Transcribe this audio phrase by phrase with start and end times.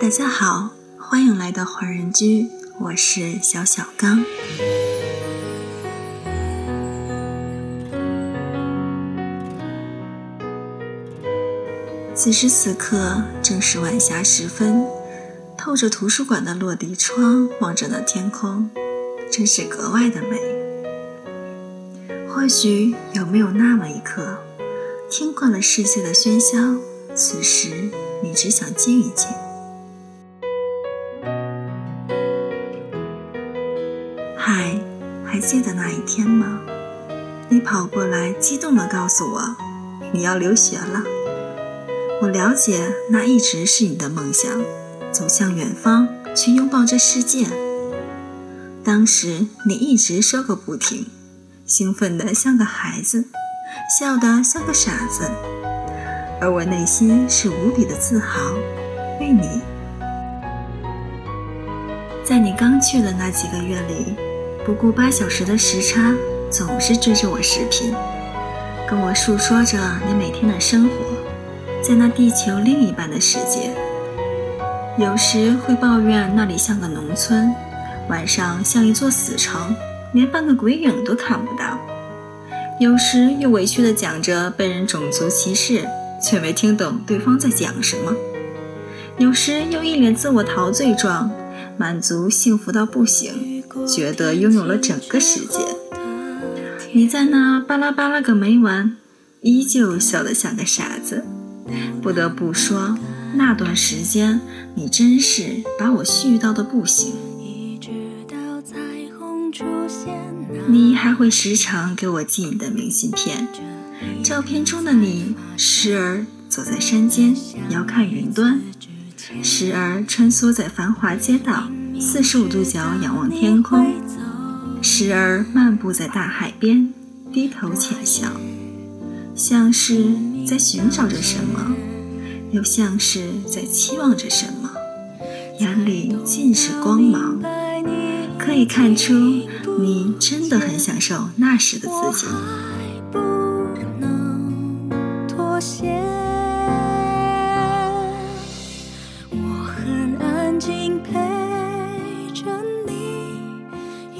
[0.00, 2.46] 大家好，欢迎来到华人居，
[2.78, 4.24] 我是小小刚。
[12.14, 14.86] 此时此刻正是晚霞时分，
[15.56, 18.70] 透着图书馆的落地窗，望着那天空，
[19.32, 20.38] 真是格外的美。
[22.28, 24.38] 或许有没有那么一刻，
[25.10, 26.76] 听惯了世界的喧嚣，
[27.16, 27.90] 此时
[28.22, 29.26] 你只想静一静。
[35.38, 36.58] 还记得那一天吗？
[37.48, 39.56] 你跑过来，激动地告诉我，
[40.12, 41.04] 你要留学了。
[42.20, 44.50] 我了解，那一直是你的梦想，
[45.12, 47.46] 走向远方，去拥抱这世界。
[48.82, 51.06] 当时你一直说个不停，
[51.64, 53.26] 兴奋得像个孩子，
[53.96, 55.30] 笑得像个傻子，
[56.40, 58.54] 而我内心是无比的自豪，
[59.20, 59.60] 为你。
[62.24, 64.16] 在你刚去的那几个月里，
[64.68, 66.14] 不顾八小时的时差，
[66.50, 67.94] 总是追着我视频，
[68.86, 70.94] 跟我诉说着你每天的生活。
[71.82, 73.74] 在那地球另一半的世界，
[74.98, 77.50] 有时会抱怨那里像个农村，
[78.10, 79.74] 晚上像一座死城，
[80.12, 81.78] 连半个鬼影都看不到；
[82.78, 85.88] 有时又委屈地讲着被人种族歧视，
[86.22, 88.12] 却没听懂对方在讲什么；
[89.16, 91.30] 有时又一脸自我陶醉状，
[91.78, 95.58] 满足幸福到不行，觉得拥有了整个世界。
[96.92, 98.96] 你在那巴拉巴拉个没完，
[99.42, 101.24] 依旧笑得像个傻子。
[102.02, 102.98] 不得不说，
[103.34, 104.40] 那段时间
[104.74, 107.12] 你真是把我絮叨的不行。
[110.66, 113.48] 你还会时常给我寄你的明信片，
[114.24, 117.36] 照片中的你时而走在山间
[117.70, 118.60] 遥看云端，
[119.42, 121.68] 时而穿梭在繁华街道，
[122.00, 123.92] 四十五度角仰望天空，
[124.82, 126.92] 时而漫步在大海边，
[127.32, 128.28] 低头浅笑。
[129.34, 130.04] 像是
[130.46, 131.74] 在寻找着什么，
[132.52, 134.70] 又像是在期望着什么，
[135.60, 137.38] 眼里尽是光芒，
[138.38, 139.12] 可以看出
[139.78, 142.26] 你真的很享受那时的自己。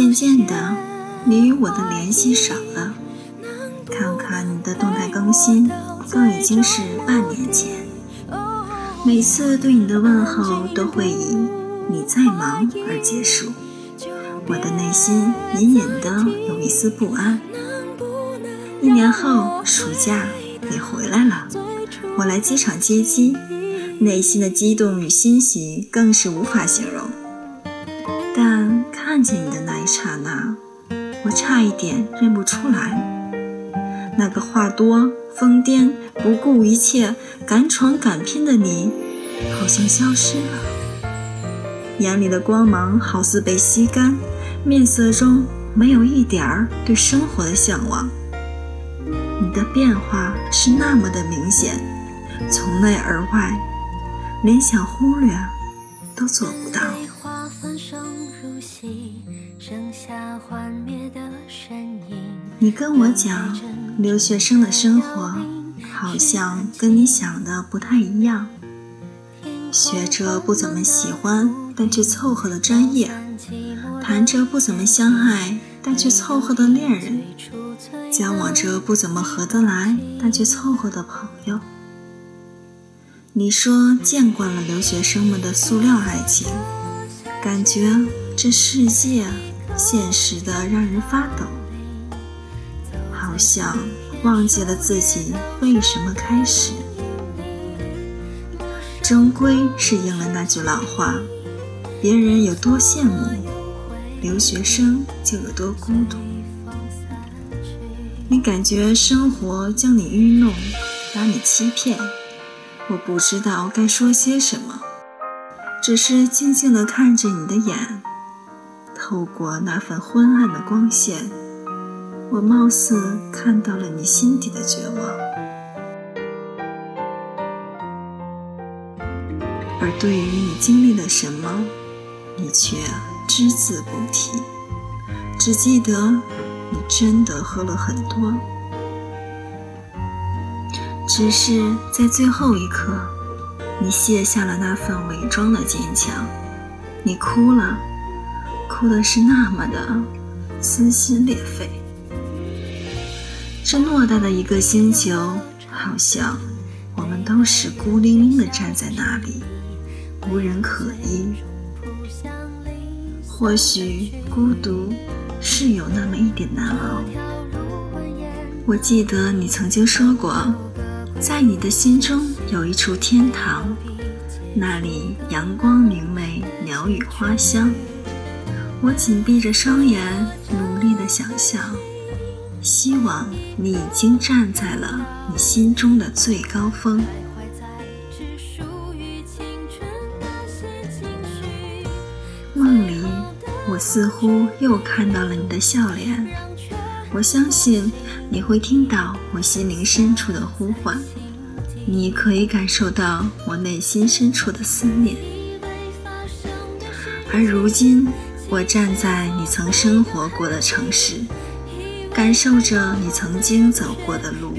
[0.00, 0.54] 渐渐的，
[1.26, 2.94] 你与我的联系少了。
[3.90, 5.70] 看看你的动态更新，
[6.08, 7.84] 更已经是半年前。
[9.04, 11.36] 每次对你的问候都会以
[11.90, 13.52] “你在忙”而结束，
[14.46, 17.38] 我的内心隐隐的有一丝不安。
[18.80, 20.24] 一年后，暑假
[20.62, 21.46] 你回来了，
[22.16, 23.36] 我来机场接机，
[23.98, 27.02] 内心的激动与欣喜更是无法形容。
[28.34, 30.54] 但看见你的那刹那，
[31.24, 32.96] 我差一点认不出来。
[34.16, 38.92] 那个话多、疯癫、不顾一切、敢闯敢拼的你，
[39.58, 41.10] 好像消失了。
[41.98, 44.16] 眼里的光芒好似被吸干，
[44.64, 48.08] 面色中没有一点儿对生活的向往。
[49.42, 51.74] 你的变化是那么的明显，
[52.48, 53.58] 从内而外，
[54.44, 55.36] 连想忽略
[56.14, 56.80] 都做不到。
[62.58, 63.58] 你跟我讲。
[63.98, 65.36] 留学生的生活
[65.92, 68.46] 好像跟你想的不太一样，
[69.70, 73.10] 学着不怎么喜欢但却凑合的专业，
[74.02, 77.22] 谈着不怎么相爱但却凑合的恋人，
[78.10, 81.60] 交往着不怎么合得来但却凑合的朋友。
[83.34, 86.48] 你说见惯了留学生们的塑料爱情，
[87.42, 87.94] 感觉
[88.42, 89.26] 这世界
[89.76, 91.44] 现实的让人发抖。
[93.12, 93.76] 好像
[94.22, 96.72] 忘记了自己为什么开始，
[99.02, 101.16] 终归是应了那句老话：
[102.00, 103.26] 别人有多羡慕，
[104.22, 106.16] 留学生就有多孤独。
[108.30, 110.50] 你感觉生活将你愚弄，
[111.14, 111.98] 把你欺骗，
[112.88, 114.80] 我不知道该说些什么，
[115.82, 118.00] 只是静静地看着你的眼，
[119.10, 121.28] 透过那份昏暗的光线。
[122.30, 125.04] 我貌似看到了你心底的绝望，
[129.80, 131.50] 而对于你经历了什么，
[132.36, 132.76] 你却
[133.26, 134.30] 只字不提，
[135.36, 136.08] 只记得
[136.70, 138.32] 你真的喝了很多。
[141.08, 141.60] 只是
[141.92, 142.92] 在最后一刻，
[143.80, 146.14] 你卸下了那份伪装的坚强，
[147.02, 147.76] 你哭了，
[148.70, 150.00] 哭的是那么的
[150.60, 151.68] 撕心裂肺。
[153.64, 155.36] 这偌大的一个星球，
[155.68, 156.38] 好像
[156.96, 159.42] 我们都是孤零零的站在那里，
[160.30, 161.34] 无人可依。
[163.26, 164.92] 或许孤独
[165.40, 167.02] 是有那么一点难熬。
[168.66, 170.54] 我记得你曾经说过，
[171.20, 173.64] 在你的心中有一处天堂，
[174.54, 177.70] 那里阳光明媚，鸟语花香。
[178.82, 180.02] 我紧闭着双眼，
[180.50, 181.62] 努力的想象，
[182.62, 183.28] 希望
[183.58, 187.04] 你已经站在了你心中的最高峰。
[192.54, 193.04] 梦里。
[193.68, 196.26] 我似乎又看到了你的笑脸，
[197.12, 197.92] 我相信
[198.28, 200.98] 你会听到我心灵深处的呼唤，
[201.86, 205.16] 你可以感受到我内心深处的思念。
[207.32, 208.08] 而如今，
[208.50, 211.20] 我站在你曾生活过的城市，
[212.12, 214.54] 感受着你曾经走过的路，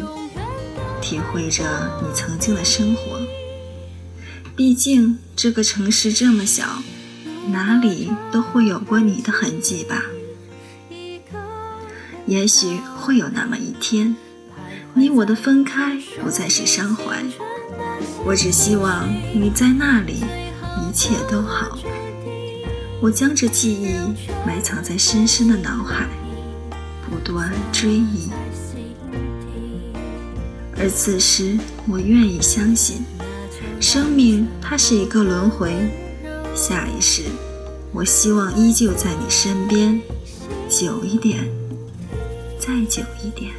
[1.02, 1.64] 体会着
[2.02, 3.20] 你曾经的生活。
[4.56, 6.82] 毕竟，这个城市这么小。
[7.48, 10.04] 哪里都会有过你的痕迹吧？
[12.28, 14.16] 也许会有那么一天，
[14.94, 17.26] 你我的分开不再是伤怀。
[18.24, 20.24] 我只希望你在那里，
[20.88, 21.78] 一切都好。
[23.02, 23.96] 我将这记忆
[24.46, 26.08] 埋藏在深深的脑海，
[27.10, 28.30] 不断追忆。
[30.78, 31.58] 而此时，
[31.88, 33.04] 我愿意相信，
[33.80, 35.74] 生命它是一个轮回。
[36.54, 37.24] 下一世，
[37.92, 40.00] 我希望依旧在你身边，
[40.70, 41.50] 久一点，
[42.60, 43.52] 再久一点。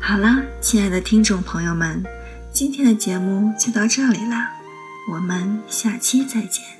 [0.00, 2.02] 好了，亲爱的听众朋友们，
[2.50, 4.36] 今天的节目就到这里了，
[5.12, 6.79] 我们下期再见。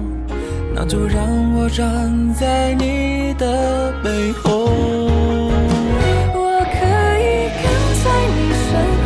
[0.73, 4.65] 那就让我站在你的背后，
[6.33, 6.77] 我可
[7.19, 7.63] 以跟
[8.03, 9.00] 在你身后。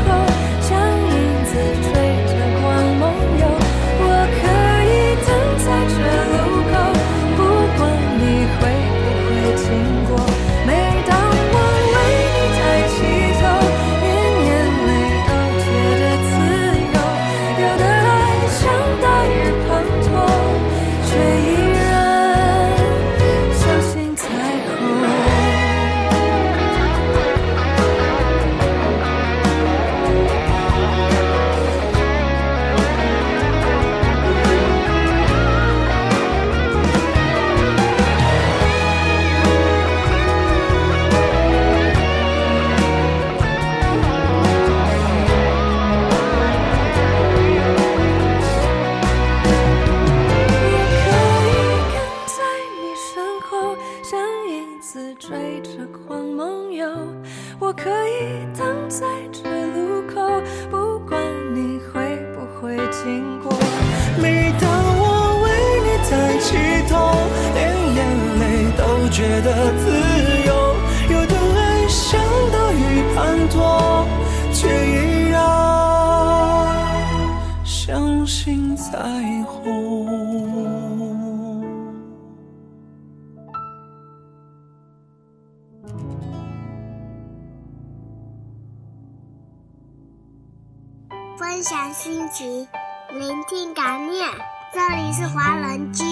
[92.06, 92.68] 心情，
[93.10, 94.30] 聆听感念。
[94.72, 96.04] 这里是华人居，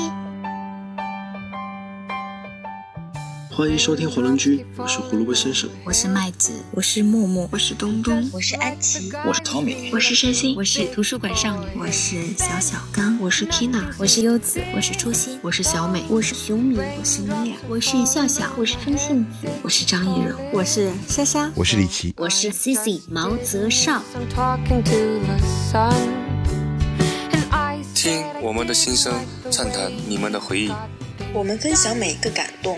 [3.55, 24.01] 欢迎收听华人居，我是胡萝卜先生，我是麦子，我是木木，我是东东，我是安琪，我是 Tommy，我是山心，我是图书馆少女，我是小小刚，我是 Tina，我是优子，我是初心，我是小美，我是熊米，我是米娅，我是笑笑，我是风信子，我是张艺柔，我是莎莎，我是李琦，我是 Cici 毛泽少。
[27.93, 29.13] 听我们的心声，
[29.51, 30.72] 畅谈你们的回忆。
[31.31, 32.77] 我们分享每一个感动，